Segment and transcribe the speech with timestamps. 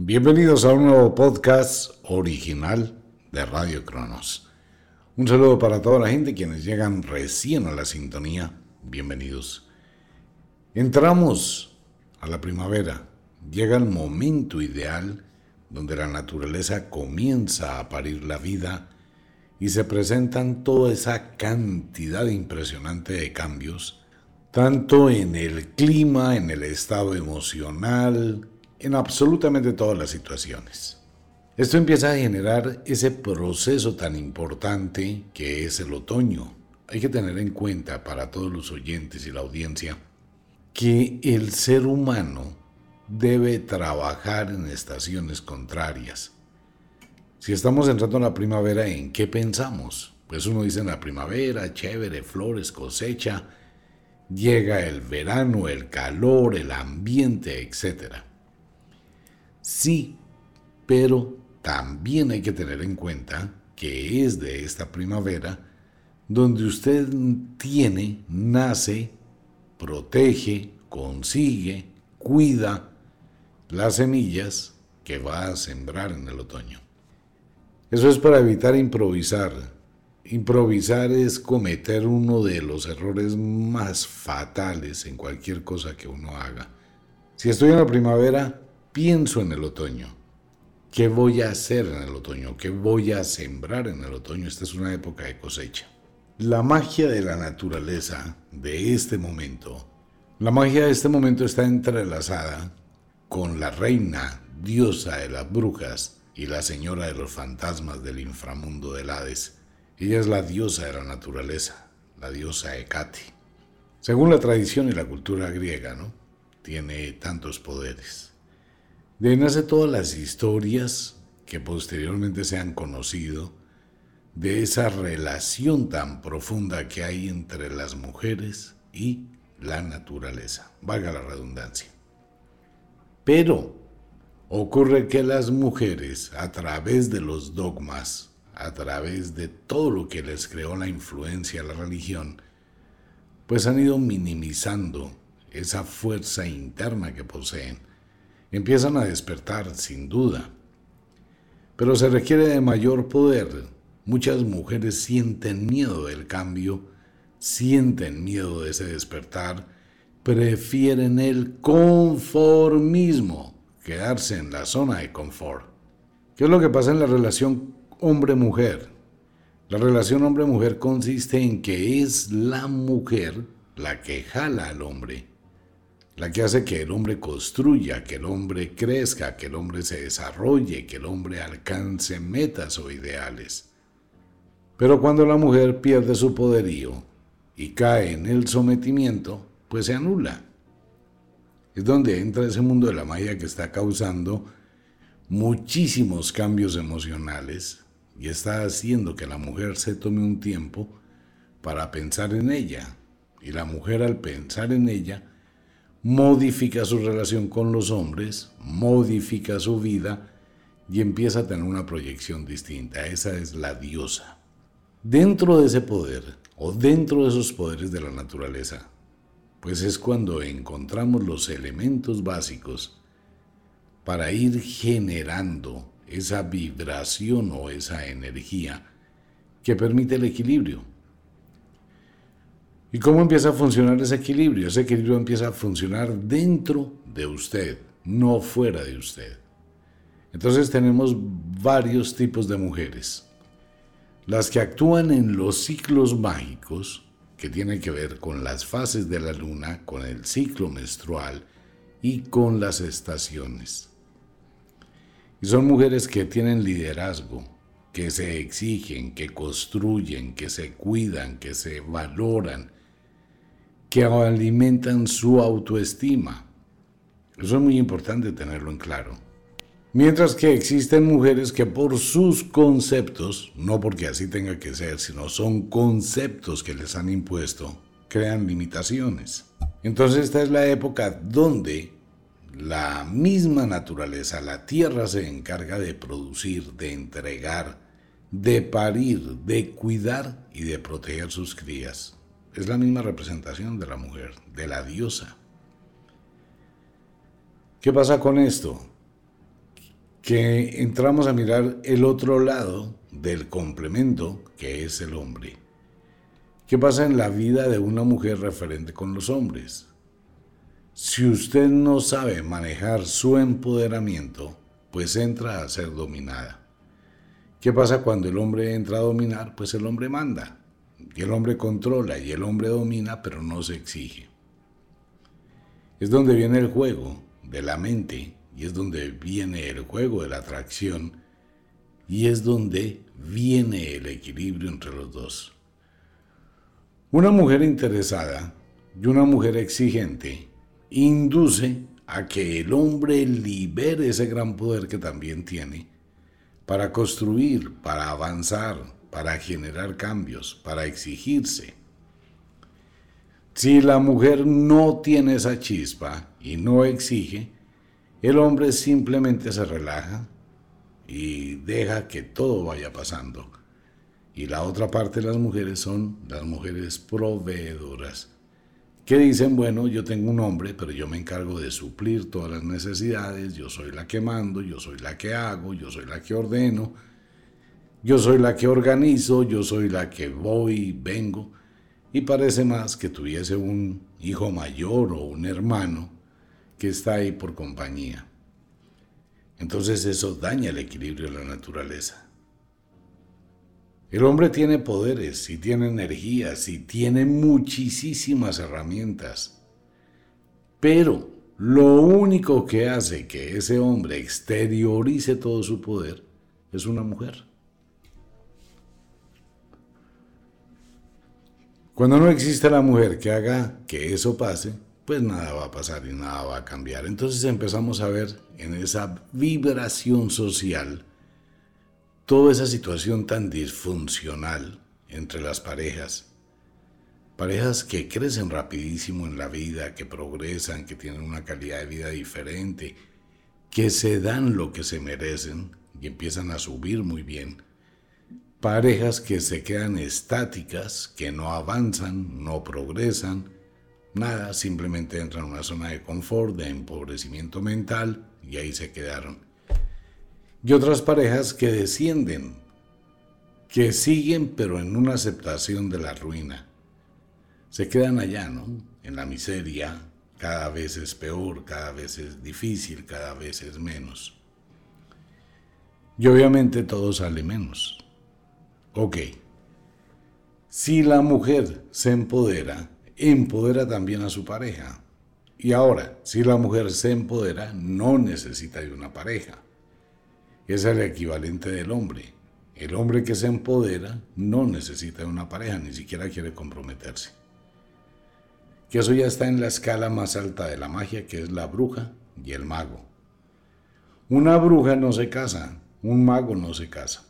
[0.00, 4.48] Bienvenidos a un nuevo podcast original de Radio Cronos.
[5.16, 8.60] Un saludo para toda la gente quienes llegan recién a la sintonía.
[8.84, 9.66] Bienvenidos.
[10.72, 11.76] Entramos
[12.20, 13.08] a la primavera.
[13.50, 15.24] Llega el momento ideal
[15.68, 18.90] donde la naturaleza comienza a parir la vida
[19.58, 24.00] y se presentan toda esa cantidad impresionante de cambios,
[24.52, 30.98] tanto en el clima, en el estado emocional, en absolutamente todas las situaciones.
[31.56, 36.54] Esto empieza a generar ese proceso tan importante que es el otoño.
[36.86, 39.98] Hay que tener en cuenta para todos los oyentes y la audiencia
[40.72, 42.56] que el ser humano
[43.08, 46.30] debe trabajar en estaciones contrarias.
[47.40, 50.14] Si estamos entrando en la primavera, ¿en qué pensamos?
[50.28, 53.48] Pues uno dice en la primavera, chévere, flores, cosecha,
[54.32, 58.27] llega el verano, el calor, el ambiente, etc.
[59.68, 60.16] Sí,
[60.86, 65.58] pero también hay que tener en cuenta que es de esta primavera
[66.26, 67.06] donde usted
[67.58, 69.10] tiene, nace,
[69.78, 71.84] protege, consigue,
[72.16, 72.92] cuida
[73.68, 74.72] las semillas
[75.04, 76.80] que va a sembrar en el otoño.
[77.90, 79.52] Eso es para evitar improvisar.
[80.24, 86.70] Improvisar es cometer uno de los errores más fatales en cualquier cosa que uno haga.
[87.36, 90.08] Si estoy en la primavera, pienso en el otoño.
[90.90, 92.56] ¿Qué voy a hacer en el otoño?
[92.56, 94.48] ¿Qué voy a sembrar en el otoño?
[94.48, 95.86] Esta es una época de cosecha.
[96.38, 99.86] La magia de la naturaleza de este momento,
[100.38, 102.72] la magia de este momento está entrelazada
[103.28, 108.92] con la reina, diosa de las brujas y la señora de los fantasmas del inframundo
[108.92, 109.58] del Hades.
[109.98, 113.18] Ella es la diosa de la naturaleza, la diosa Hecate.
[114.00, 116.12] Según la tradición y la cultura griega, ¿no?
[116.62, 118.27] Tiene tantos poderes.
[119.18, 123.52] De ahí nace todas las historias que posteriormente se han conocido
[124.36, 129.26] de esa relación tan profunda que hay entre las mujeres y
[129.60, 131.88] la naturaleza, valga la redundancia.
[133.24, 133.74] Pero
[134.48, 140.22] ocurre que las mujeres, a través de los dogmas, a través de todo lo que
[140.22, 142.40] les creó la influencia a la religión,
[143.48, 145.10] pues han ido minimizando
[145.50, 147.87] esa fuerza interna que poseen
[148.50, 150.50] empiezan a despertar, sin duda.
[151.76, 153.48] Pero se requiere de mayor poder.
[154.04, 156.82] Muchas mujeres sienten miedo del cambio,
[157.38, 159.66] sienten miedo de ese despertar,
[160.22, 163.54] prefieren el conformismo,
[163.84, 165.66] quedarse en la zona de confort.
[166.36, 168.88] ¿Qué es lo que pasa en la relación hombre-mujer?
[169.68, 173.44] La relación hombre-mujer consiste en que es la mujer
[173.76, 175.27] la que jala al hombre
[176.18, 180.02] la que hace que el hombre construya, que el hombre crezca, que el hombre se
[180.02, 183.70] desarrolle, que el hombre alcance metas o ideales.
[184.76, 187.04] Pero cuando la mujer pierde su poderío
[187.54, 190.42] y cae en el sometimiento, pues se anula.
[191.76, 194.44] Es donde entra ese mundo de la magia que está causando
[195.28, 197.84] muchísimos cambios emocionales
[198.18, 200.88] y está haciendo que la mujer se tome un tiempo
[201.62, 202.96] para pensar en ella.
[203.40, 205.22] Y la mujer al pensar en ella,
[206.02, 210.30] modifica su relación con los hombres, modifica su vida
[210.90, 213.06] y empieza a tener una proyección distinta.
[213.06, 214.38] Esa es la diosa.
[215.02, 218.88] Dentro de ese poder o dentro de esos poderes de la naturaleza,
[219.60, 222.98] pues es cuando encontramos los elementos básicos
[224.04, 228.86] para ir generando esa vibración o esa energía
[229.62, 230.82] que permite el equilibrio.
[232.90, 234.68] ¿Y cómo empieza a funcionar ese equilibrio?
[234.68, 239.38] Ese equilibrio empieza a funcionar dentro de usted, no fuera de usted.
[240.32, 243.26] Entonces tenemos varios tipos de mujeres.
[244.26, 247.04] Las que actúan en los ciclos mágicos,
[247.36, 251.44] que tienen que ver con las fases de la luna, con el ciclo menstrual
[252.00, 253.90] y con las estaciones.
[255.40, 257.44] Y son mujeres que tienen liderazgo,
[257.92, 262.72] que se exigen, que construyen, que se cuidan, que se valoran,
[263.88, 266.46] que alimentan su autoestima.
[267.36, 269.16] Eso es muy importante tenerlo en claro.
[269.94, 275.28] Mientras que existen mujeres que por sus conceptos, no porque así tenga que ser, sino
[275.28, 279.46] son conceptos que les han impuesto, crean limitaciones.
[279.82, 281.92] Entonces esta es la época donde
[282.54, 287.78] la misma naturaleza, la tierra se encarga de producir, de entregar,
[288.30, 292.17] de parir, de cuidar y de proteger sus crías
[292.58, 295.36] es la misma representación de la mujer, de la diosa.
[297.80, 298.80] ¿Qué pasa con esto?
[300.28, 305.56] que entramos a mirar el otro lado del complemento que es el hombre.
[306.66, 309.86] ¿Qué pasa en la vida de una mujer referente con los hombres?
[310.92, 314.54] Si usted no sabe manejar su empoderamiento,
[314.90, 316.60] pues entra a ser dominada.
[317.58, 319.56] ¿Qué pasa cuando el hombre entra a dominar?
[319.56, 320.58] Pues el hombre manda,
[321.14, 324.28] y el hombre controla, y el hombre domina, pero no se exige.
[326.00, 330.28] Es donde viene el juego de la mente, y es donde viene el juego de
[330.28, 331.12] la atracción,
[332.08, 335.52] y es donde viene el equilibrio entre los dos.
[337.10, 338.54] Una mujer interesada
[339.00, 340.48] y una mujer exigente
[340.90, 345.86] induce a que el hombre libere ese gran poder que también tiene
[346.66, 351.74] para construir, para avanzar, para generar cambios, para exigirse.
[353.54, 357.50] Si la mujer no tiene esa chispa y no exige,
[358.22, 360.28] el hombre simplemente se relaja
[361.06, 363.50] y deja que todo vaya pasando.
[364.34, 368.28] Y la otra parte de las mujeres son las mujeres proveedoras,
[369.04, 372.62] que dicen, bueno, yo tengo un hombre, pero yo me encargo de suplir todas las
[372.62, 376.34] necesidades, yo soy la que mando, yo soy la que hago, yo soy la que
[376.34, 376.92] ordeno,
[378.02, 381.52] yo soy la que organizo, yo soy la que voy, vengo,
[382.12, 386.10] y parece más que tuviese un hijo mayor o un hermano
[386.78, 388.26] que está ahí por compañía.
[389.58, 392.28] Entonces eso daña el equilibrio de la naturaleza.
[394.10, 399.60] El hombre tiene poderes y tiene energías y tiene muchísimas herramientas.
[400.80, 401.28] Pero
[401.58, 406.22] lo único que hace que ese hombre exteriorice todo su poder
[406.72, 407.44] es una mujer.
[411.98, 414.72] Cuando no existe la mujer que haga que eso pase,
[415.04, 417.06] pues nada va a pasar y nada va a cambiar.
[417.06, 421.04] Entonces empezamos a ver en esa vibración social
[422.24, 426.26] toda esa situación tan disfuncional entre las parejas.
[427.36, 432.10] Parejas que crecen rapidísimo en la vida, que progresan, que tienen una calidad de vida
[432.10, 432.94] diferente,
[433.72, 437.67] que se dan lo que se merecen y empiezan a subir muy bien.
[438.60, 443.50] Parejas que se quedan estáticas, que no avanzan, no progresan,
[444.14, 449.48] nada, simplemente entran en una zona de confort, de empobrecimiento mental y ahí se quedaron
[450.62, 452.56] y otras parejas que descienden,
[453.68, 456.66] que siguen pero en una aceptación de la ruina.
[457.70, 458.66] Se quedan allá, ¿no?
[459.02, 460.00] En la miseria,
[460.38, 464.34] cada vez es peor, cada vez es difícil, cada vez es menos.
[466.18, 467.97] Y obviamente todo sale menos.
[469.00, 469.16] Ok.
[470.68, 475.02] Si la mujer se empodera, empodera también a su pareja.
[475.56, 479.58] Y ahora, si la mujer se empodera, no necesita de una pareja
[480.68, 482.34] es el equivalente del hombre.
[482.76, 487.30] El hombre que se empodera no necesita de una pareja, ni siquiera quiere comprometerse.
[488.90, 491.66] Que eso ya está en la escala más alta de la magia, que es la
[491.66, 492.12] bruja
[492.44, 493.04] y el mago.
[494.28, 497.24] Una bruja no se casa, un mago no se casa.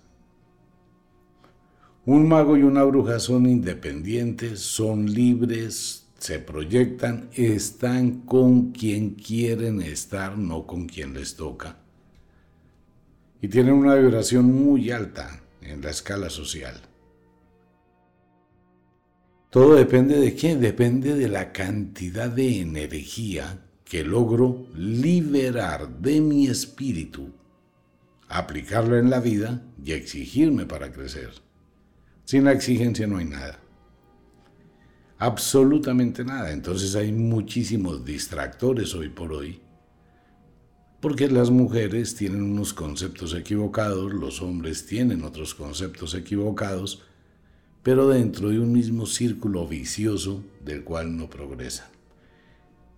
[2.08, 9.82] Un mago y una bruja son independientes, son libres, se proyectan, están con quien quieren
[9.82, 11.76] estar, no con quien les toca
[13.40, 16.80] y tienen una vibración muy alta en la escala social.
[19.50, 20.56] Todo depende de qué?
[20.56, 27.32] Depende de la cantidad de energía que logro liberar de mi espíritu,
[28.28, 31.47] aplicarlo en la vida y exigirme para crecer.
[32.28, 33.58] Sin la exigencia no hay nada.
[35.16, 36.52] Absolutamente nada.
[36.52, 39.62] Entonces hay muchísimos distractores hoy por hoy
[41.00, 47.02] porque las mujeres tienen unos conceptos equivocados, los hombres tienen otros conceptos equivocados,
[47.82, 51.88] pero dentro de un mismo círculo vicioso del cual no progresan.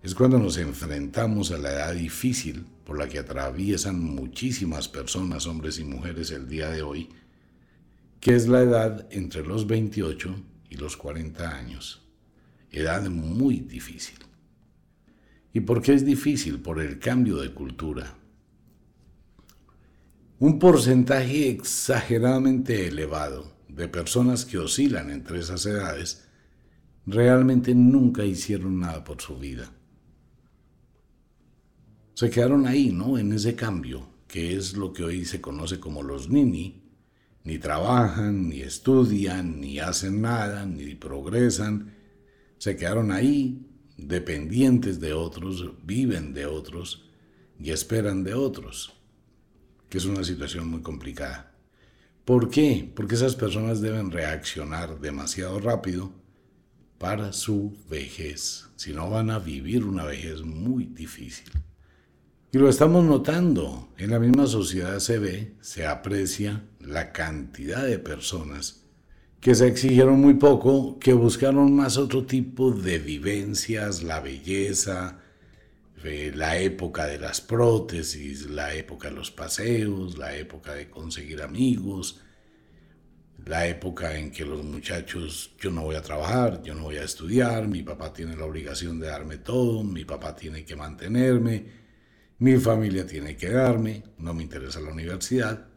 [0.03, 5.79] Es cuando nos enfrentamos a la edad difícil por la que atraviesan muchísimas personas, hombres
[5.79, 7.07] y mujeres, el día de hoy,
[8.21, 10.35] que es la edad entre los 28
[10.69, 12.01] y los 40 años.
[12.69, 14.19] Edad muy difícil.
[15.51, 16.61] ¿Y por qué es difícil?
[16.61, 18.15] Por el cambio de cultura.
[20.39, 26.27] Un porcentaje exageradamente elevado de personas que oscilan entre esas edades
[27.05, 29.71] realmente nunca hicieron nada por su vida.
[32.13, 33.17] Se quedaron ahí, ¿no?
[33.17, 36.80] En ese cambio, que es lo que hoy se conoce como los nini.
[37.43, 41.93] Ni trabajan, ni estudian, ni hacen nada, ni progresan.
[42.57, 43.67] Se quedaron ahí
[43.97, 47.09] dependientes de otros, viven de otros
[47.59, 48.93] y esperan de otros.
[49.89, 51.51] que es una situación muy complicada.
[52.23, 52.89] ¿Por qué?
[52.95, 56.13] Porque esas personas deben reaccionar demasiado rápido
[56.97, 61.51] para su vejez, si no van a vivir una vejez muy difícil.
[62.53, 67.97] Y lo estamos notando, en la misma sociedad se ve, se aprecia la cantidad de
[67.97, 68.83] personas
[69.39, 75.19] que se exigieron muy poco, que buscaron más otro tipo de vivencias, la belleza,
[76.03, 81.41] eh, la época de las prótesis, la época de los paseos, la época de conseguir
[81.41, 82.19] amigos,
[83.45, 87.03] la época en que los muchachos, yo no voy a trabajar, yo no voy a
[87.05, 91.80] estudiar, mi papá tiene la obligación de darme todo, mi papá tiene que mantenerme,
[92.41, 95.67] mi familia tiene que darme, no me interesa la universidad.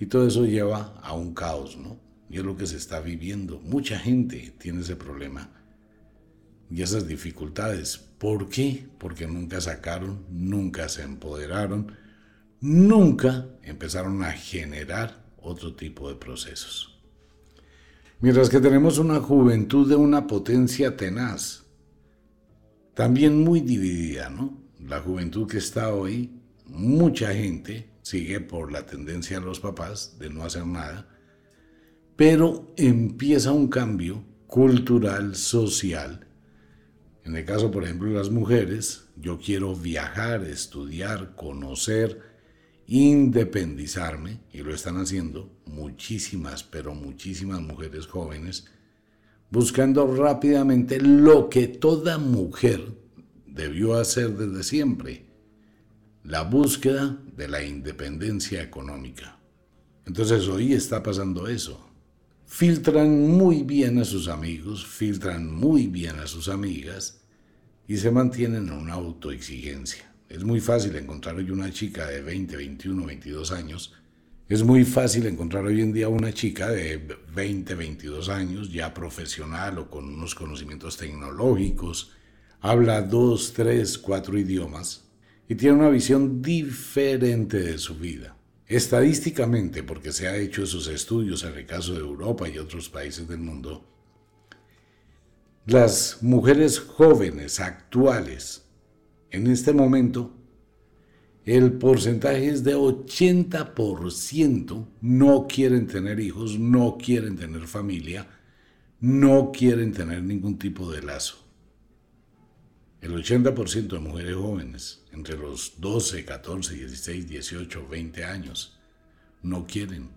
[0.00, 2.00] Y todo eso lleva a un caos, ¿no?
[2.28, 3.60] Y es lo que se está viviendo.
[3.60, 5.52] Mucha gente tiene ese problema
[6.68, 7.96] y esas dificultades.
[7.96, 8.88] ¿Por qué?
[8.98, 11.92] Porque nunca sacaron, nunca se empoderaron,
[12.60, 17.00] nunca empezaron a generar otro tipo de procesos.
[18.18, 21.66] Mientras que tenemos una juventud de una potencia tenaz,
[22.94, 24.63] también muy dividida, ¿no?
[24.86, 26.30] La juventud que está hoy,
[26.66, 31.08] mucha gente sigue por la tendencia de los papás de no hacer nada,
[32.16, 36.26] pero empieza un cambio cultural, social.
[37.24, 42.20] En el caso, por ejemplo, de las mujeres, yo quiero viajar, estudiar, conocer,
[42.86, 48.66] independizarme, y lo están haciendo muchísimas, pero muchísimas mujeres jóvenes,
[49.50, 53.03] buscando rápidamente lo que toda mujer
[53.54, 55.24] debió hacer desde siempre,
[56.24, 59.38] la búsqueda de la independencia económica.
[60.06, 61.88] Entonces hoy está pasando eso.
[62.46, 67.22] Filtran muy bien a sus amigos, filtran muy bien a sus amigas
[67.86, 70.12] y se mantienen en una autoexigencia.
[70.28, 73.94] Es muy fácil encontrar hoy una chica de 20, 21, 22 años.
[74.48, 79.78] Es muy fácil encontrar hoy en día una chica de 20, 22 años ya profesional
[79.78, 82.13] o con unos conocimientos tecnológicos,
[82.64, 85.04] habla dos, tres, cuatro idiomas
[85.46, 88.38] y tiene una visión diferente de su vida.
[88.66, 93.28] Estadísticamente, porque se ha hecho esos estudios en el caso de Europa y otros países
[93.28, 93.84] del mundo,
[95.66, 98.64] las mujeres jóvenes actuales,
[99.30, 100.32] en este momento,
[101.44, 108.26] el porcentaje es de 80% no quieren tener hijos, no quieren tener familia,
[109.00, 111.43] no quieren tener ningún tipo de lazo.
[113.04, 118.78] El 80% de mujeres jóvenes, entre los 12, 14, 16, 18, 20 años,
[119.42, 120.08] no quieren.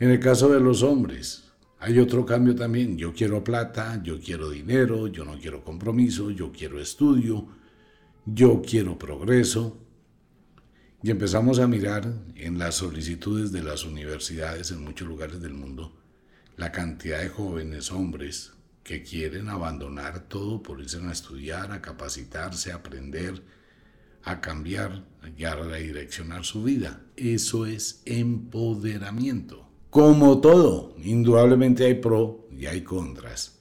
[0.00, 2.98] En el caso de los hombres, hay otro cambio también.
[2.98, 7.46] Yo quiero plata, yo quiero dinero, yo no quiero compromiso, yo quiero estudio,
[8.26, 9.78] yo quiero progreso.
[11.00, 15.94] Y empezamos a mirar en las solicitudes de las universidades en muchos lugares del mundo
[16.58, 18.52] la cantidad de jóvenes hombres
[18.88, 23.42] que quieren abandonar todo por irse a estudiar, a capacitarse, a aprender,
[24.24, 25.04] a cambiar
[25.36, 27.02] y a redireccionar su vida.
[27.14, 29.68] Eso es empoderamiento.
[29.90, 33.58] Como todo, indudablemente hay pro y hay contras.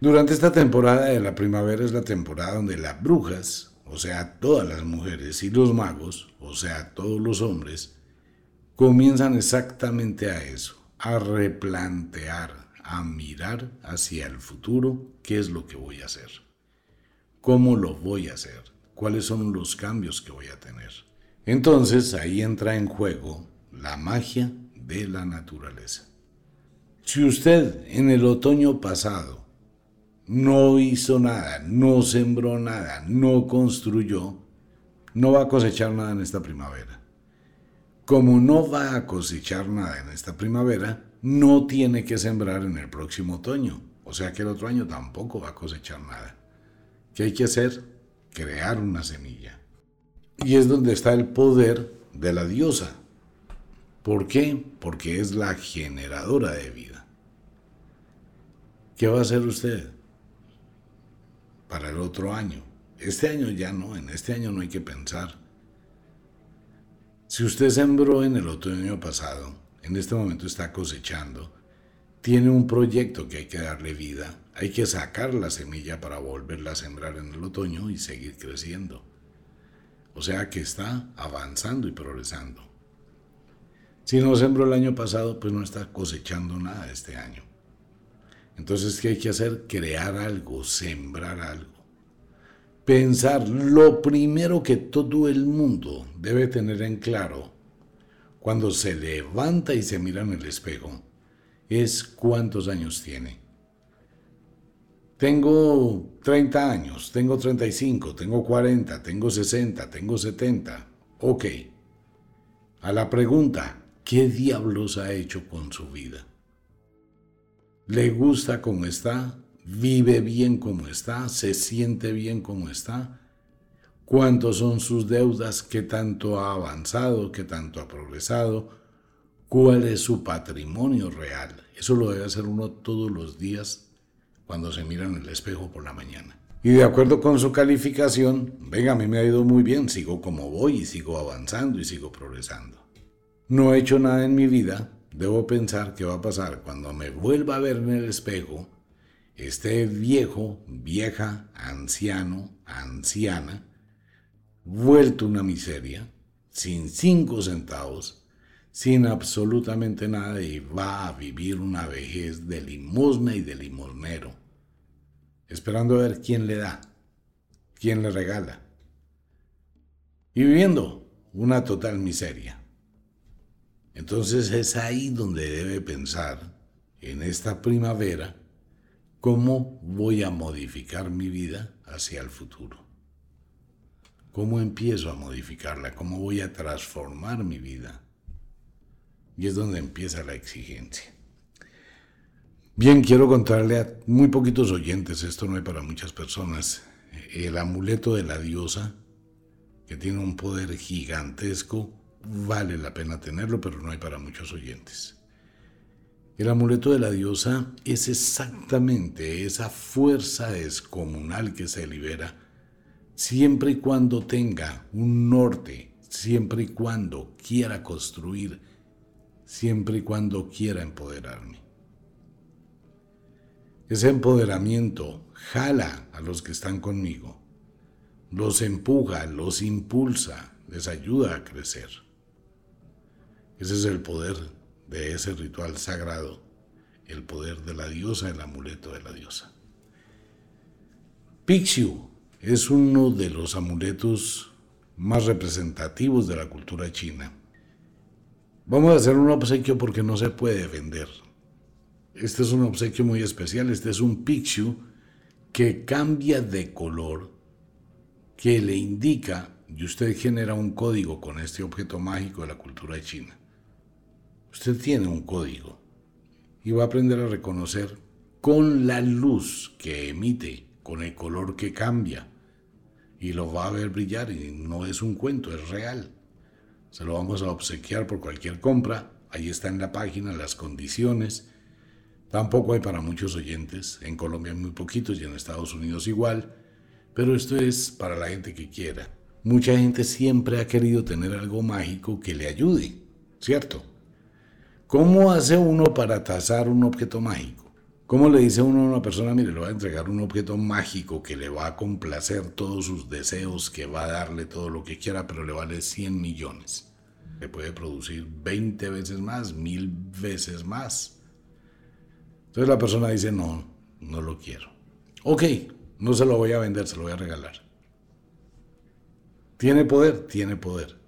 [0.00, 4.66] Durante esta temporada de la primavera es la temporada donde las brujas, o sea, todas
[4.66, 7.94] las mujeres y los magos, o sea, todos los hombres,
[8.74, 15.76] comienzan exactamente a eso, a replantear, a mirar hacia el futuro qué es lo que
[15.76, 16.28] voy a hacer,
[17.40, 18.62] cómo lo voy a hacer,
[18.94, 20.90] cuáles son los cambios que voy a tener.
[21.46, 26.06] Entonces ahí entra en juego la magia de la naturaleza.
[27.04, 29.44] Si usted en el otoño pasado
[30.26, 34.38] no hizo nada, no sembró nada, no construyó,
[35.14, 37.00] no va a cosechar nada en esta primavera.
[38.04, 42.90] Como no va a cosechar nada en esta primavera, no tiene que sembrar en el
[42.90, 43.80] próximo otoño.
[44.04, 46.36] O sea que el otro año tampoco va a cosechar nada.
[47.14, 47.82] ¿Qué hay que hacer?
[48.30, 49.58] Crear una semilla.
[50.36, 52.96] Y es donde está el poder de la diosa.
[54.02, 54.66] ¿Por qué?
[54.80, 57.06] Porque es la generadora de vida.
[58.94, 59.92] ¿Qué va a hacer usted
[61.70, 62.62] para el otro año?
[62.98, 65.36] Este año ya no, en este año no hay que pensar.
[67.28, 71.52] Si usted sembró en el otoño pasado, en este momento está cosechando,
[72.22, 76.70] tiene un proyecto que hay que darle vida, hay que sacar la semilla para volverla
[76.70, 79.04] a sembrar en el otoño y seguir creciendo.
[80.14, 82.62] O sea que está avanzando y progresando.
[84.04, 87.42] Si no sembró el año pasado, pues no está cosechando nada este año.
[88.56, 89.64] Entonces, ¿qué hay que hacer?
[89.68, 91.74] Crear algo, sembrar algo.
[92.84, 97.53] pensar lo primero que todo el mundo debe tener en claro
[98.44, 101.02] cuando se levanta y se mira en el espejo
[101.66, 103.40] es cuántos años tiene.
[105.16, 110.86] Tengo 30 años, tengo 35, tengo 40, tengo 60, tengo 70.
[111.20, 111.46] Ok.
[112.82, 116.26] A la pregunta, ¿qué diablos ha hecho con su vida?
[117.86, 119.38] ¿Le gusta cómo está?
[119.64, 121.30] ¿Vive bien como está?
[121.30, 123.23] ¿Se siente bien como está?
[124.04, 125.62] ¿Cuántos son sus deudas?
[125.62, 127.32] ¿Qué tanto ha avanzado?
[127.32, 128.68] ¿Qué tanto ha progresado?
[129.48, 131.62] ¿Cuál es su patrimonio real?
[131.74, 133.90] Eso lo debe hacer uno todos los días
[134.46, 136.38] cuando se mira en el espejo por la mañana.
[136.62, 140.20] Y de acuerdo con su calificación, venga, a mí me ha ido muy bien, sigo
[140.20, 142.78] como voy y sigo avanzando y sigo progresando.
[143.48, 147.10] No he hecho nada en mi vida, debo pensar qué va a pasar cuando me
[147.10, 148.68] vuelva a ver en el espejo,
[149.36, 153.66] esté viejo, vieja, anciano, anciana,
[154.64, 156.08] vuelto una miseria,
[156.50, 158.24] sin cinco centavos,
[158.72, 164.34] sin absolutamente nada y va a vivir una vejez de limosna y de limosnero,
[165.48, 166.80] esperando a ver quién le da,
[167.74, 168.62] quién le regala,
[170.32, 172.60] y viviendo una total miseria.
[173.92, 176.54] Entonces es ahí donde debe pensar,
[177.00, 178.34] en esta primavera,
[179.20, 182.83] cómo voy a modificar mi vida hacia el futuro.
[184.34, 185.94] ¿Cómo empiezo a modificarla?
[185.94, 188.02] ¿Cómo voy a transformar mi vida?
[189.36, 191.14] Y es donde empieza la exigencia.
[192.74, 196.82] Bien, quiero contarle a muy poquitos oyentes, esto no hay para muchas personas,
[197.32, 198.96] el amuleto de la diosa,
[199.86, 201.92] que tiene un poder gigantesco,
[202.24, 205.16] vale la pena tenerlo, pero no hay para muchos oyentes.
[206.38, 212.43] El amuleto de la diosa es exactamente esa fuerza descomunal que se libera
[213.14, 218.60] siempre y cuando tenga un norte, siempre y cuando quiera construir,
[219.44, 221.62] siempre y cuando quiera empoderarme.
[223.88, 227.40] Ese empoderamiento jala a los que están conmigo,
[228.30, 231.88] los empuja, los impulsa, les ayuda a crecer.
[233.58, 234.36] Ese es el poder
[234.88, 236.42] de ese ritual sagrado,
[237.06, 239.52] el poder de la diosa, el amuleto de la diosa.
[241.44, 242.13] Pixiu
[242.46, 244.52] es uno de los amuletos
[244.98, 247.32] más representativos de la cultura china.
[248.66, 251.08] Vamos a hacer un obsequio porque no se puede vender.
[252.14, 253.70] Este es un obsequio muy especial.
[253.70, 254.76] Este es un Pixiu
[255.52, 257.30] que cambia de color,
[258.36, 263.00] que le indica, y usted genera un código con este objeto mágico de la cultura
[263.00, 263.38] china.
[264.52, 265.78] Usted tiene un código
[266.62, 267.96] y va a aprender a reconocer
[268.42, 272.28] con la luz que emite, con el color que cambia,
[273.20, 276.10] y lo va a ver brillar y no es un cuento, es real.
[276.90, 279.12] Se lo vamos a obsequiar por cualquier compra.
[279.30, 281.48] Ahí está en la página las condiciones.
[282.30, 283.98] Tampoco hay para muchos oyentes.
[284.02, 286.54] En Colombia hay muy poquitos y en Estados Unidos igual.
[287.14, 289.08] Pero esto es para la gente que quiera.
[289.42, 292.94] Mucha gente siempre ha querido tener algo mágico que le ayude,
[293.40, 293.82] ¿cierto?
[294.86, 297.63] ¿Cómo hace uno para tasar un objeto mágico?
[298.06, 301.22] ¿Cómo le dice uno a una persona, mire, le va a entregar un objeto mágico
[301.22, 304.98] que le va a complacer todos sus deseos, que va a darle todo lo que
[304.98, 306.92] quiera, pero le vale 100 millones?
[307.40, 311.22] Le puede producir 20 veces más, mil veces más.
[312.48, 313.64] Entonces la persona dice, no,
[314.00, 314.70] no lo quiero.
[315.22, 315.42] Ok,
[315.98, 317.64] no se lo voy a vender, se lo voy a regalar.
[319.56, 320.26] ¿Tiene poder?
[320.26, 320.98] Tiene poder.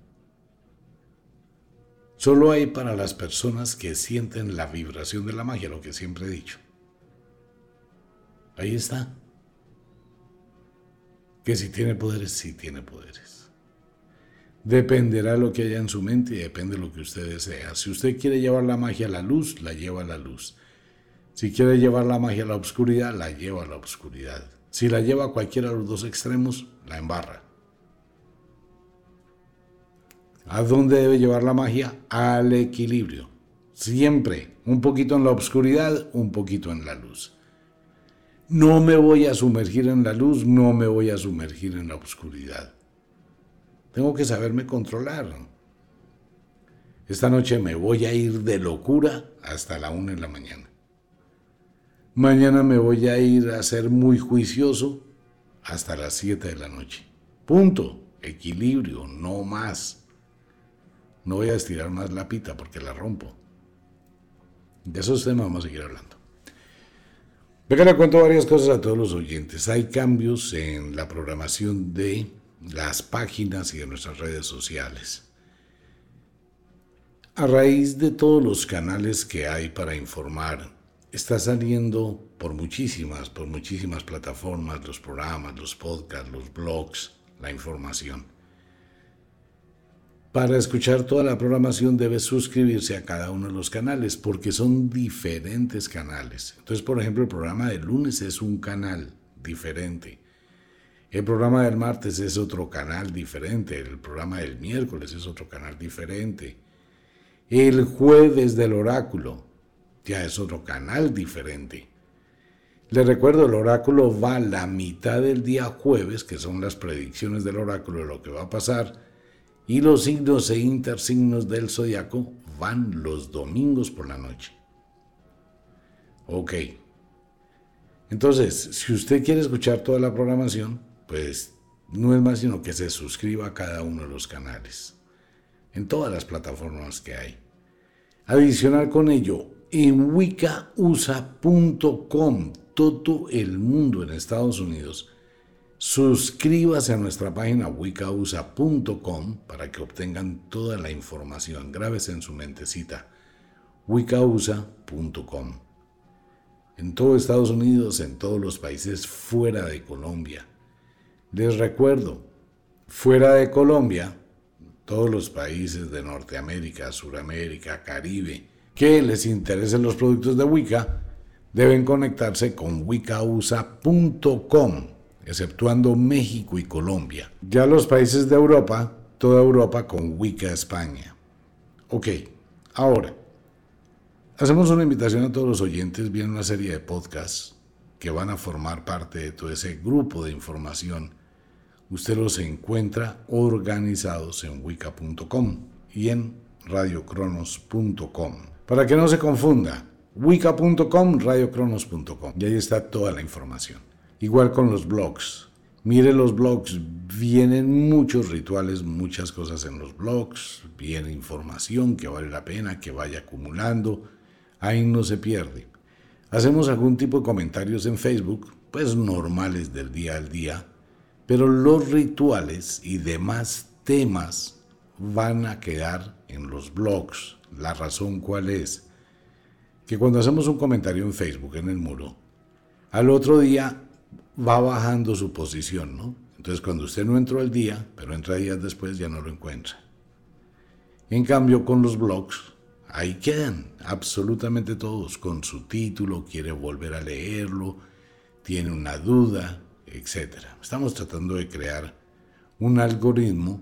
[2.16, 6.24] Solo hay para las personas que sienten la vibración de la magia, lo que siempre
[6.24, 6.58] he dicho.
[8.56, 9.14] Ahí está.
[11.44, 13.50] Que si tiene poderes, sí tiene poderes.
[14.64, 17.74] Dependerá lo que haya en su mente y depende de lo que usted desea.
[17.76, 20.56] Si usted quiere llevar la magia a la luz, la lleva a la luz.
[21.34, 24.50] Si quiere llevar la magia a la oscuridad, la lleva a la oscuridad.
[24.70, 27.44] Si la lleva a cualquiera de los dos extremos, la embarra.
[30.46, 31.94] ¿A dónde debe llevar la magia?
[32.08, 33.28] Al equilibrio.
[33.72, 37.35] Siempre, un poquito en la oscuridad, un poquito en la luz.
[38.48, 41.96] No me voy a sumergir en la luz, no me voy a sumergir en la
[41.96, 42.74] oscuridad.
[43.92, 45.34] Tengo que saberme controlar.
[47.08, 50.70] Esta noche me voy a ir de locura hasta la una de la mañana.
[52.14, 55.04] Mañana me voy a ir a ser muy juicioso
[55.64, 57.04] hasta las siete de la noche.
[57.44, 58.02] Punto.
[58.22, 60.04] Equilibrio, no más.
[61.24, 63.36] No voy a estirar más la pita porque la rompo.
[64.84, 66.15] De esos temas vamos a seguir hablando.
[67.68, 69.68] Venga, le cuento varias cosas a todos los oyentes.
[69.68, 75.24] Hay cambios en la programación de las páginas y de nuestras redes sociales.
[77.34, 80.76] A raíz de todos los canales que hay para informar,
[81.10, 88.26] está saliendo por muchísimas, por muchísimas plataformas, los programas, los podcasts, los blogs, la información.
[90.36, 94.90] Para escuchar toda la programación debe suscribirse a cada uno de los canales porque son
[94.90, 96.56] diferentes canales.
[96.58, 100.18] Entonces, por ejemplo, el programa del lunes es un canal diferente.
[101.10, 103.80] El programa del martes es otro canal diferente.
[103.80, 106.58] El programa del miércoles es otro canal diferente.
[107.48, 109.42] El jueves del oráculo
[110.04, 111.88] ya es otro canal diferente.
[112.90, 117.56] Les recuerdo, el oráculo va la mitad del día jueves, que son las predicciones del
[117.56, 119.06] oráculo de lo que va a pasar
[119.66, 124.52] y los signos e intersignos del zodiaco van los domingos por la noche.
[126.26, 126.54] Ok.
[128.10, 131.54] Entonces, si usted quiere escuchar toda la programación, pues
[131.92, 134.94] no es más sino que se suscriba a cada uno de los canales,
[135.72, 137.38] en todas las plataformas que hay.
[138.26, 141.32] Adicional con ello, en wicausa.com,
[142.74, 145.10] todo el mundo en Estados Unidos
[145.78, 151.70] Suscríbase a nuestra página wicausa.com para que obtengan toda la información.
[151.70, 153.08] Grábese en su mentecita
[153.86, 155.58] wicausa.com.
[156.78, 160.46] En todo Estados Unidos, en todos los países fuera de Colombia.
[161.32, 162.22] Les recuerdo,
[162.86, 164.16] fuera de Colombia,
[164.86, 171.02] todos los países de Norteamérica, Suramérica, Caribe, que les interesen los productos de Wicca,
[171.52, 174.95] deben conectarse con wicausa.com
[175.26, 177.30] exceptuando México y Colombia.
[177.42, 181.14] Ya los países de Europa, toda Europa con Wicca España.
[181.90, 182.08] Ok,
[182.74, 183.12] ahora,
[184.38, 187.56] hacemos una invitación a todos los oyentes, viene una serie de podcasts
[187.98, 191.10] que van a formar parte de todo ese grupo de información.
[191.90, 195.58] Usted los encuentra organizados en wicca.com
[195.92, 196.36] y en
[196.66, 198.34] radiocronos.com.
[198.66, 202.32] Para que no se confunda, wicca.com, radiocronos.com.
[202.38, 203.95] Y ahí está toda la información.
[204.20, 205.48] Igual con los blogs.
[205.84, 206.80] Mire los blogs,
[207.18, 212.90] vienen muchos rituales, muchas cosas en los blogs, viene información que vale la pena que
[212.90, 214.02] vaya acumulando,
[214.58, 215.68] ahí no se pierde.
[216.30, 220.66] Hacemos algún tipo de comentarios en Facebook, pues normales del día al día,
[221.26, 224.60] pero los rituales y demás temas
[224.98, 227.36] van a quedar en los blogs.
[227.56, 228.88] La razón cuál es?
[229.86, 232.16] Que cuando hacemos un comentario en Facebook, en el muro,
[232.90, 233.85] al otro día
[234.36, 236.14] va bajando su posición, ¿no?
[236.36, 239.80] Entonces cuando usted no entró al día, pero entra días después, ya no lo encuentra.
[241.10, 242.52] En cambio, con los blogs,
[242.88, 247.78] ahí quedan absolutamente todos, con su título, quiere volver a leerlo,
[248.42, 250.36] tiene una duda, etc.
[250.60, 251.94] Estamos tratando de crear
[252.58, 253.60] un algoritmo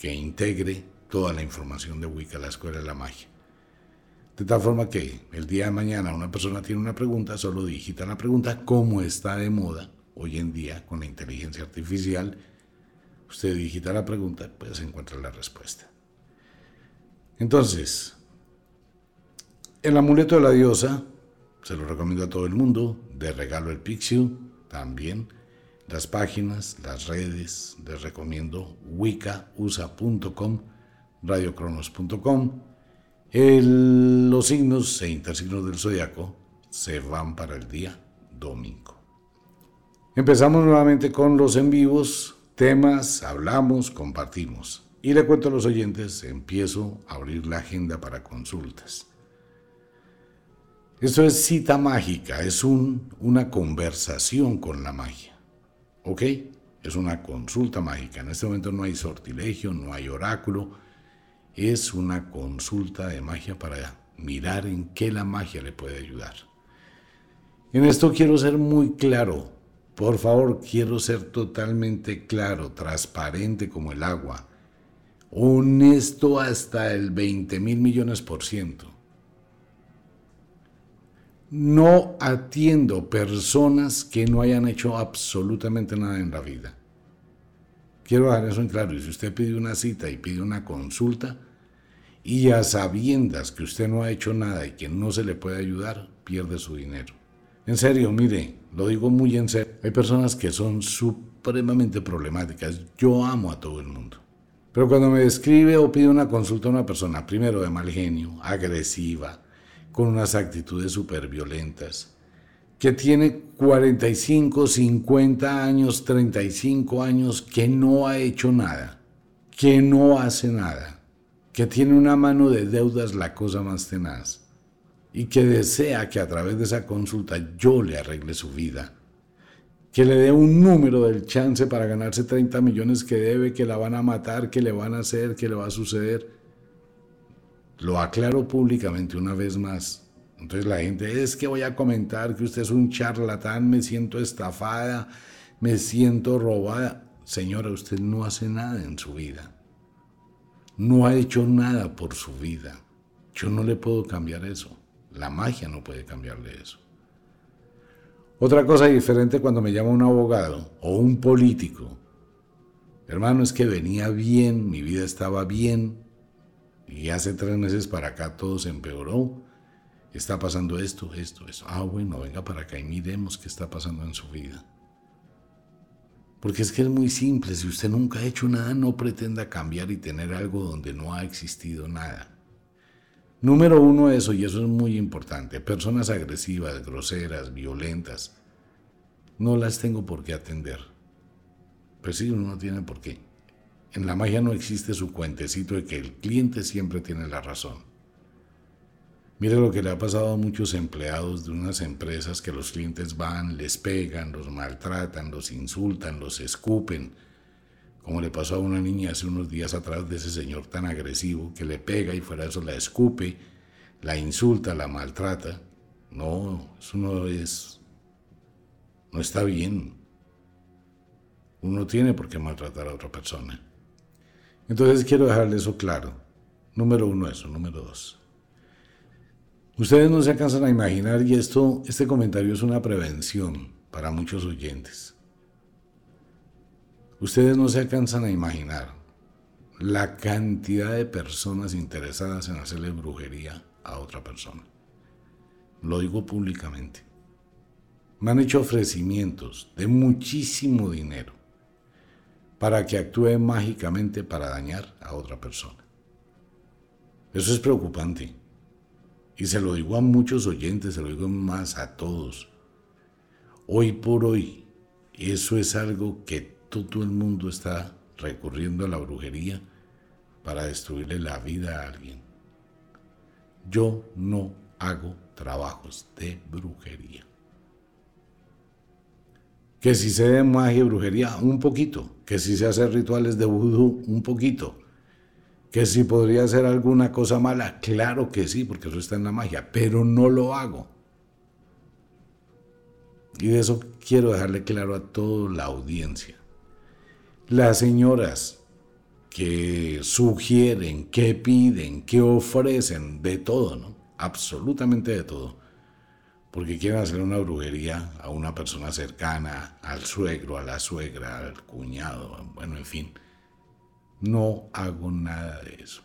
[0.00, 3.28] que integre toda la información de Wicca, la Escuela de la Magia.
[4.36, 8.06] De tal forma que el día de mañana una persona tiene una pregunta, solo digita
[8.06, 9.91] la pregunta, ¿cómo está de moda?
[10.14, 12.38] Hoy en día con la inteligencia artificial,
[13.28, 15.90] usted digita la pregunta, pues encuentra la respuesta.
[17.38, 18.14] Entonces,
[19.82, 21.02] el amuleto de la diosa,
[21.62, 25.28] se lo recomiendo a todo el mundo, de regalo el Pixiu, también.
[25.88, 30.60] Las páginas, las redes, les recomiendo wicausa.com,
[31.22, 32.60] radiocronos.com.
[33.32, 36.36] los signos e intersignos del zodiaco
[36.70, 37.98] se van para el día
[38.38, 38.91] domingo.
[40.14, 44.86] Empezamos nuevamente con los en vivos, temas, hablamos, compartimos.
[45.00, 49.06] Y le cuento a los oyentes, empiezo a abrir la agenda para consultas.
[51.00, 55.34] Esto es cita mágica, es un, una conversación con la magia.
[56.04, 56.22] ¿Ok?
[56.82, 58.20] Es una consulta mágica.
[58.20, 60.72] En este momento no hay sortilegio, no hay oráculo.
[61.56, 66.34] Es una consulta de magia para mirar en qué la magia le puede ayudar.
[67.72, 69.61] En esto quiero ser muy claro.
[69.94, 74.48] Por favor, quiero ser totalmente claro, transparente como el agua,
[75.30, 78.90] honesto hasta el 20 mil millones por ciento.
[81.50, 86.74] No atiendo personas que no hayan hecho absolutamente nada en la vida.
[88.04, 88.94] Quiero dejar eso en claro.
[88.94, 91.38] Y si usted pide una cita y pide una consulta,
[92.24, 95.58] y a sabiendas que usted no ha hecho nada y que no se le puede
[95.58, 97.14] ayudar, pierde su dinero.
[97.64, 99.74] En serio, mire, lo digo muy en serio.
[99.84, 102.80] Hay personas que son supremamente problemáticas.
[102.98, 104.18] Yo amo a todo el mundo.
[104.72, 108.38] Pero cuando me describe o pide una consulta a una persona, primero de mal genio,
[108.42, 109.40] agresiva,
[109.92, 112.14] con unas actitudes súper violentas,
[112.78, 118.98] que tiene 45, 50 años, 35 años, que no ha hecho nada,
[119.50, 121.00] que no hace nada,
[121.52, 124.41] que tiene una mano de deudas la cosa más tenaz
[125.12, 128.94] y que desea que a través de esa consulta yo le arregle su vida,
[129.92, 133.76] que le dé un número del chance para ganarse 30 millones que debe, que la
[133.76, 136.30] van a matar, que le van a hacer, que le va a suceder.
[137.80, 140.10] Lo aclaro públicamente una vez más.
[140.38, 144.18] Entonces la gente es que voy a comentar que usted es un charlatán, me siento
[144.18, 145.08] estafada,
[145.60, 147.04] me siento robada.
[147.24, 149.54] Señora, usted no hace nada en su vida.
[150.78, 152.80] No ha hecho nada por su vida.
[153.34, 154.81] Yo no le puedo cambiar eso.
[155.14, 156.78] La magia no puede cambiarle eso.
[158.38, 161.96] Otra cosa diferente cuando me llama un abogado o un político.
[163.06, 166.02] Hermano, es que venía bien, mi vida estaba bien,
[166.88, 169.42] y hace tres meses para acá todo se empeoró.
[170.12, 171.64] Está pasando esto, esto, eso.
[171.68, 174.64] Ah, bueno, venga para acá y miremos qué está pasando en su vida.
[176.40, 179.90] Porque es que es muy simple, si usted nunca ha hecho nada, no pretenda cambiar
[179.90, 182.36] y tener algo donde no ha existido nada.
[183.42, 188.36] Número uno eso, y eso es muy importante, personas agresivas, groseras, violentas,
[189.38, 190.78] no las tengo por qué atender.
[192.02, 193.18] Pues sí, uno no tiene por qué.
[193.94, 197.78] En la magia no existe su cuentecito de que el cliente siempre tiene la razón.
[199.40, 203.16] Mire lo que le ha pasado a muchos empleados de unas empresas que los clientes
[203.16, 207.12] van, les pegan, los maltratan, los insultan, los escupen,
[208.02, 211.52] como le pasó a una niña hace unos días atrás de ese señor tan agresivo
[211.54, 213.36] que le pega y fuera de eso la escupe,
[214.00, 215.60] la insulta, la maltrata.
[216.10, 217.80] No, eso no es,
[219.12, 219.94] no está bien.
[221.62, 223.60] Uno tiene por qué maltratar a otra persona.
[224.68, 226.14] Entonces quiero dejarle eso claro.
[226.74, 227.46] Número uno, eso.
[227.48, 228.18] Número dos.
[229.78, 234.44] Ustedes no se alcanzan a imaginar, y esto, este comentario es una prevención para muchos
[234.44, 235.11] oyentes.
[237.22, 238.96] Ustedes no se alcanzan a imaginar
[239.78, 244.64] la cantidad de personas interesadas en hacerle brujería a otra persona.
[245.82, 247.04] Lo digo públicamente.
[248.18, 251.32] Me han hecho ofrecimientos de muchísimo dinero
[252.58, 255.84] para que actúe mágicamente para dañar a otra persona.
[257.32, 258.34] Eso es preocupante.
[259.36, 262.48] Y se lo digo a muchos oyentes, se lo digo más a todos.
[263.68, 264.64] Hoy por hoy,
[265.12, 269.60] eso es algo que todo el mundo está recurriendo a la brujería
[270.42, 272.20] para destruirle la vida a alguien.
[273.70, 277.26] Yo no hago trabajos de brujería.
[279.80, 282.16] Que si se de magia y brujería, un poquito.
[282.24, 284.78] Que si se hace rituales de vudú, un poquito.
[285.70, 289.32] Que si podría hacer alguna cosa mala, claro que sí, porque eso está en la
[289.32, 290.88] magia, pero no lo hago.
[293.40, 296.41] Y de eso quiero dejarle claro a toda la audiencia.
[297.52, 298.60] Las señoras
[299.28, 304.14] que sugieren, que piden, que ofrecen, de todo, ¿no?
[304.16, 305.58] Absolutamente de todo.
[306.50, 311.62] Porque quieren hacer una brujería a una persona cercana, al suegro, a la suegra, al
[311.64, 313.12] cuñado, bueno, en fin.
[314.22, 316.02] No hago nada de eso.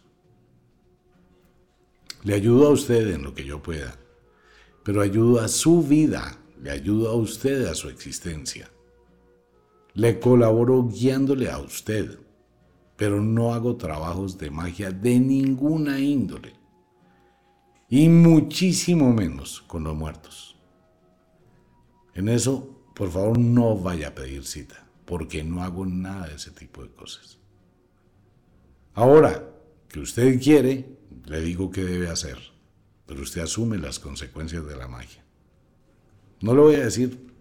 [2.25, 3.95] Le ayudo a usted en lo que yo pueda,
[4.83, 8.69] pero ayudo a su vida, le ayudo a usted a su existencia.
[9.97, 12.19] Le colaboro guiándole a usted,
[12.97, 16.53] pero no hago trabajos de magia de ninguna índole.
[17.89, 20.55] Y muchísimo menos con los muertos.
[22.13, 26.51] En eso, por favor, no vaya a pedir cita, porque no hago nada de ese
[26.51, 27.39] tipo de cosas.
[28.93, 29.49] Ahora,
[29.89, 32.37] que usted quiere, le digo qué debe hacer,
[33.07, 35.25] pero usted asume las consecuencias de la magia.
[36.39, 37.31] No le voy a decir,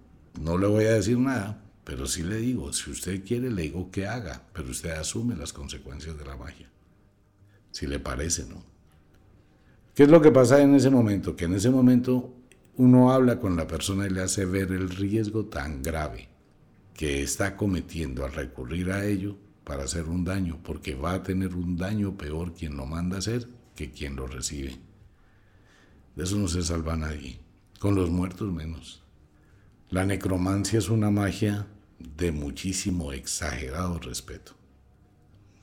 [0.41, 3.93] no le voy a decir nada, pero sí le digo, si usted quiere, le digo
[3.93, 6.69] que haga, pero usted asume las consecuencias de la magia.
[7.71, 8.61] Si le parece, ¿no?
[9.95, 11.37] ¿Qué es lo que pasa en ese momento?
[11.37, 12.35] Que en ese momento
[12.77, 16.29] uno habla con la persona y le hace ver el riesgo tan grave
[16.93, 21.55] que está cometiendo al recurrir a ello para hacer un daño, porque va a tener
[21.55, 23.47] un daño peor quien lo manda a hacer
[23.77, 24.77] que quien lo recibe.
[26.17, 27.39] De eso no se salva nadie,
[27.79, 29.05] con los muertos menos.
[29.89, 31.69] La necromancia es una magia
[32.17, 34.53] de muchísimo exagerado respeto.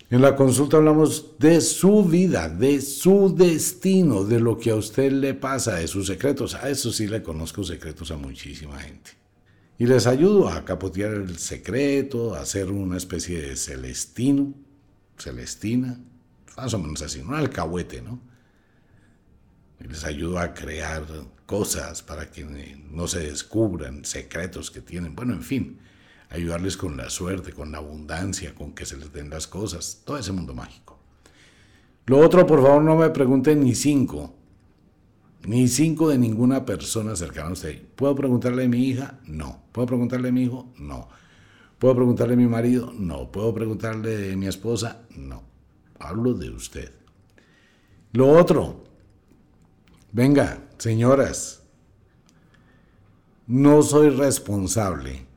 [0.10, 5.12] En la consulta hablamos de su vida, de su destino, de lo que a usted
[5.12, 6.54] le pasa, de sus secretos.
[6.54, 9.12] A eso sí le conozco secretos a muchísima gente.
[9.80, 14.54] Y les ayudo a capotear el secreto, a hacer una especie de celestino,
[15.18, 16.00] celestina,
[16.56, 18.20] más o menos así, un alcahuete, ¿no?
[19.80, 21.04] les ayudo a crear
[21.46, 22.46] cosas para que
[22.90, 25.16] no se descubran secretos que tienen.
[25.16, 25.80] Bueno, en fin,
[26.34, 30.18] ayudarles con la suerte, con la abundancia, con que se les den las cosas, todo
[30.18, 31.00] ese mundo mágico.
[32.08, 34.34] Lo otro, por favor, no me pregunten ni cinco,
[35.46, 37.82] ni cinco de ninguna persona cercana a usted.
[37.96, 39.20] ¿Puedo preguntarle a mi hija?
[39.26, 39.62] No.
[39.72, 40.74] ¿Puedo preguntarle a mi hijo?
[40.78, 41.08] No.
[41.78, 42.92] ¿Puedo preguntarle a mi marido?
[42.98, 43.32] No.
[43.32, 45.04] ¿Puedo preguntarle a mi esposa?
[45.16, 45.44] No.
[46.00, 46.92] Hablo de usted.
[48.12, 48.84] Lo otro,
[50.12, 51.64] venga, señoras,
[53.48, 55.33] no soy responsable.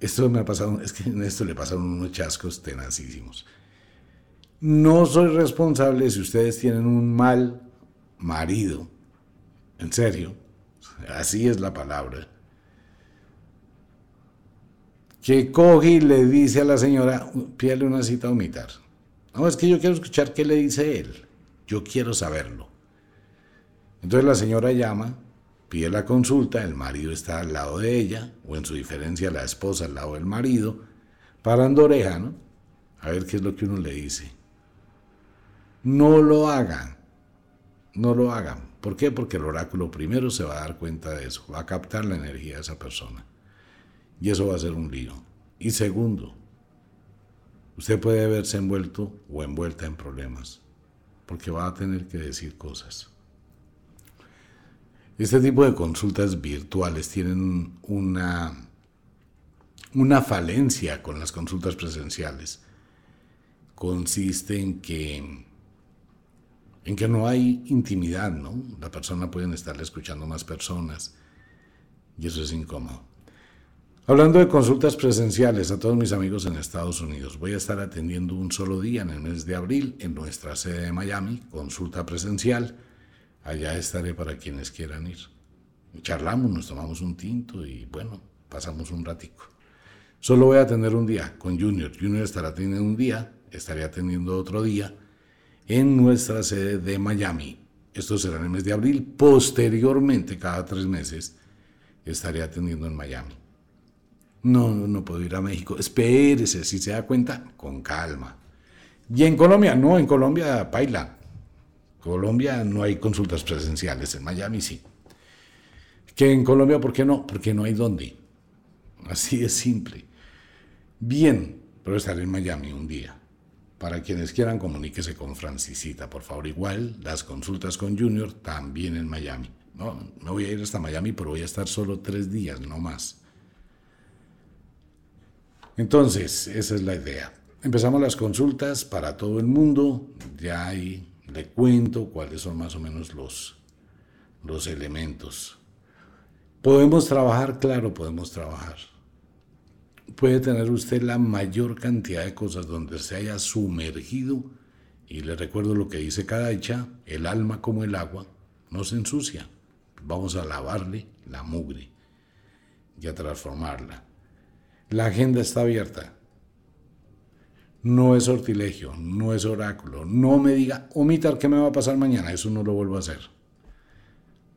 [0.00, 3.46] Esto me ha pasado, es que en esto le pasaron unos chascos tenacísimos.
[4.60, 7.60] No soy responsable si ustedes tienen un mal
[8.18, 8.88] marido.
[9.78, 10.34] En serio,
[11.08, 12.28] así es la palabra.
[15.22, 18.68] Que coge y le dice a la señora, pídale una cita a vomitar.
[19.34, 21.26] No, es que yo quiero escuchar qué le dice él.
[21.66, 22.68] Yo quiero saberlo.
[24.02, 25.18] Entonces la señora llama,
[25.70, 29.42] pide la consulta, el marido está al lado de ella, o en su diferencia la
[29.42, 30.80] esposa al lado del marido,
[31.40, 32.34] parando oreja, ¿no?
[33.00, 34.30] A ver qué es lo que uno le dice.
[35.82, 36.98] No lo hagan,
[37.94, 38.68] no lo hagan.
[38.82, 39.10] ¿Por qué?
[39.10, 42.16] Porque el oráculo primero se va a dar cuenta de eso, va a captar la
[42.16, 43.24] energía de esa persona.
[44.20, 45.14] Y eso va a ser un lío.
[45.58, 46.34] Y segundo,
[47.78, 50.60] usted puede verse envuelto o envuelta en problemas
[51.30, 53.08] porque va a tener que decir cosas.
[55.20, 58.56] Este tipo de consultas virtuales tienen una,
[59.92, 62.62] una falencia con las consultas presenciales.
[63.74, 65.44] Consiste en que,
[66.86, 68.62] en que no hay intimidad, ¿no?
[68.80, 71.14] La persona puede estarle escuchando más personas
[72.18, 73.02] y eso es incómodo.
[74.06, 78.34] Hablando de consultas presenciales a todos mis amigos en Estados Unidos, voy a estar atendiendo
[78.36, 82.74] un solo día en el mes de abril en nuestra sede de Miami, consulta presencial.
[83.44, 85.18] Allá estaré para quienes quieran ir.
[86.02, 89.44] Charlamos, nos tomamos un tinto y bueno, pasamos un ratico.
[90.20, 91.90] Solo voy a atender un día con Junior.
[91.98, 94.94] Junior estará atendiendo un día, estaré atendiendo otro día
[95.66, 97.58] en nuestra sede de Miami.
[97.94, 99.14] Esto será en el mes de abril.
[99.16, 101.36] Posteriormente, cada tres meses,
[102.04, 103.34] estaré atendiendo en Miami.
[104.42, 105.76] No, no puedo ir a México.
[105.78, 108.36] Espérese, si se da cuenta, con calma.
[109.14, 111.18] Y en Colombia, no, en Colombia, paila.
[112.00, 114.80] Colombia no hay consultas presenciales, en Miami sí.
[116.14, 117.26] Que en Colombia, ¿por qué no?
[117.26, 118.16] Porque no hay dónde.
[119.08, 120.04] Así es simple.
[120.98, 123.16] Bien, pero estaré en Miami un día.
[123.78, 126.46] Para quienes quieran, comuníquese con Francisita, por favor.
[126.46, 129.48] Igual, las consultas con Junior también en Miami.
[129.74, 133.16] No, voy a ir hasta Miami, pero voy a estar solo tres días, no más.
[135.78, 137.32] Entonces, esa es la idea.
[137.62, 140.10] Empezamos las consultas para todo el mundo.
[140.38, 143.56] Ya ahí le cuento cuáles son más o menos los,
[144.44, 145.58] los elementos.
[146.62, 147.58] ¿Podemos trabajar?
[147.58, 148.76] Claro, podemos trabajar.
[150.14, 154.44] Puede tener usted la mayor cantidad de cosas donde se haya sumergido.
[155.06, 158.26] Y le recuerdo lo que dice cada hecha, el alma como el agua
[158.70, 159.48] no se ensucia.
[160.02, 161.90] Vamos a lavarle la mugre
[163.00, 164.04] y a transformarla.
[164.90, 166.14] La agenda está abierta.
[167.82, 170.04] No es sortilegio, no es oráculo.
[170.04, 172.32] No me diga, omitar, ¿qué me va a pasar mañana?
[172.32, 173.20] Eso no lo vuelvo a hacer.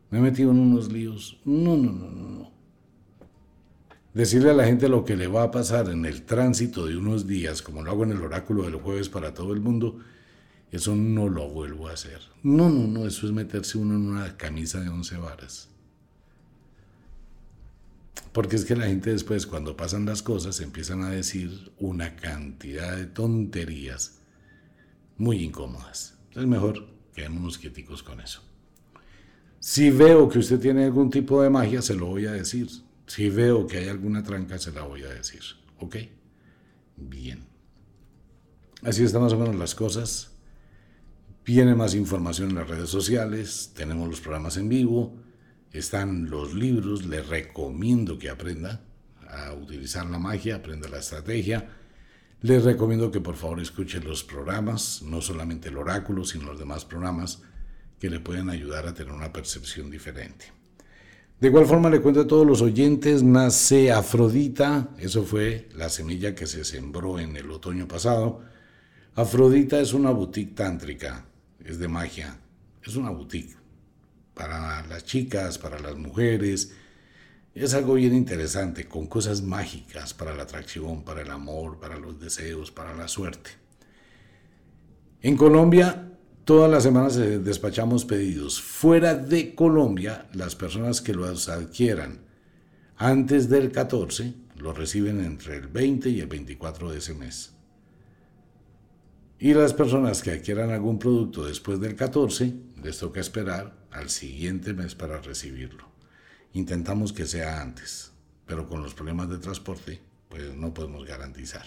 [0.09, 1.39] Me he metido en unos líos.
[1.45, 2.51] No, no, no, no, no.
[4.13, 7.25] Decirle a la gente lo que le va a pasar en el tránsito de unos
[7.25, 9.97] días, como lo hago en el oráculo del jueves para todo el mundo,
[10.71, 12.19] eso no lo vuelvo a hacer.
[12.43, 15.72] No, no, no, eso es meterse uno en una camisa de once varas.
[18.31, 22.97] Porque es que la gente después, cuando pasan las cosas, empiezan a decir una cantidad
[22.97, 24.21] de tonterías
[25.17, 26.17] muy incómodas.
[26.31, 28.41] Es mejor quedémonos quieticos con eso.
[29.59, 32.67] Si veo que usted tiene algún tipo de magia, se lo voy a decir.
[33.05, 35.41] Si veo que hay alguna tranca, se la voy a decir.
[35.79, 35.97] ¿Ok?
[36.97, 37.45] Bien.
[38.81, 40.31] Así están más o menos las cosas.
[41.45, 45.15] Viene más información en las redes sociales, tenemos los programas en vivo
[45.73, 48.81] están los libros, le recomiendo que aprenda
[49.27, 51.67] a utilizar la magia, aprenda la estrategia.
[52.41, 56.85] Les recomiendo que por favor escuche los programas, no solamente el oráculo, sino los demás
[56.85, 57.41] programas
[57.99, 60.45] que le pueden ayudar a tener una percepción diferente.
[61.39, 66.35] De igual forma le cuento a todos los oyentes, nace Afrodita, eso fue la semilla
[66.35, 68.41] que se sembró en el otoño pasado.
[69.15, 71.25] Afrodita es una boutique tántrica,
[71.63, 72.37] es de magia,
[72.83, 73.55] es una boutique
[74.33, 76.73] para las chicas, para las mujeres.
[77.53, 82.19] Es algo bien interesante, con cosas mágicas para la atracción, para el amor, para los
[82.19, 83.51] deseos, para la suerte.
[85.21, 86.09] En Colombia
[86.45, 88.61] Todas las semanas eh, despachamos pedidos.
[88.61, 92.19] Fuera de Colombia, las personas que los adquieran
[92.97, 97.53] antes del 14 lo reciben entre el 20 y el 24 de ese mes.
[99.39, 102.53] Y las personas que adquieran algún producto después del 14,
[102.83, 105.87] les toca esperar al siguiente mes para recibirlo.
[106.53, 108.11] Intentamos que sea antes,
[108.45, 111.65] pero con los problemas de transporte, pues no podemos garantizar.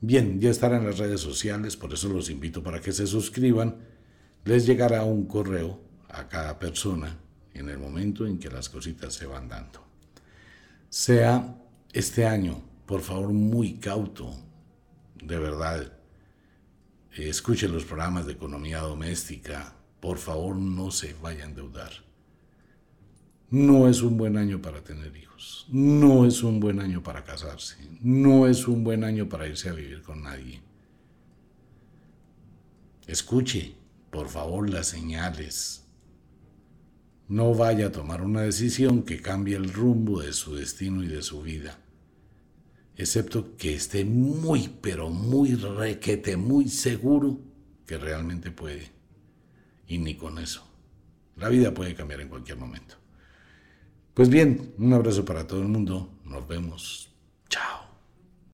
[0.00, 3.76] Bien, ya estará en las redes sociales, por eso los invito para que se suscriban.
[4.44, 7.18] Les llegará un correo a cada persona
[7.54, 9.84] en el momento en que las cositas se van dando.
[10.88, 11.56] Sea
[11.92, 14.34] este año, por favor, muy cauto,
[15.14, 15.92] de verdad.
[17.12, 19.75] Escuchen los programas de economía doméstica.
[20.06, 21.90] Por favor, no se vayan a endeudar.
[23.50, 25.66] No es un buen año para tener hijos.
[25.68, 27.74] No es un buen año para casarse.
[28.02, 30.62] No es un buen año para irse a vivir con nadie.
[33.08, 33.74] Escuche,
[34.12, 35.82] por favor, las señales.
[37.26, 41.22] No vaya a tomar una decisión que cambie el rumbo de su destino y de
[41.22, 41.80] su vida.
[42.94, 47.40] Excepto que esté muy, pero muy requete, muy seguro
[47.84, 48.95] que realmente puede.
[49.86, 50.66] Y ni con eso.
[51.36, 52.96] La vida puede cambiar en cualquier momento.
[54.14, 56.10] Pues bien, un abrazo para todo el mundo.
[56.24, 57.10] Nos vemos.
[57.48, 57.85] Chao.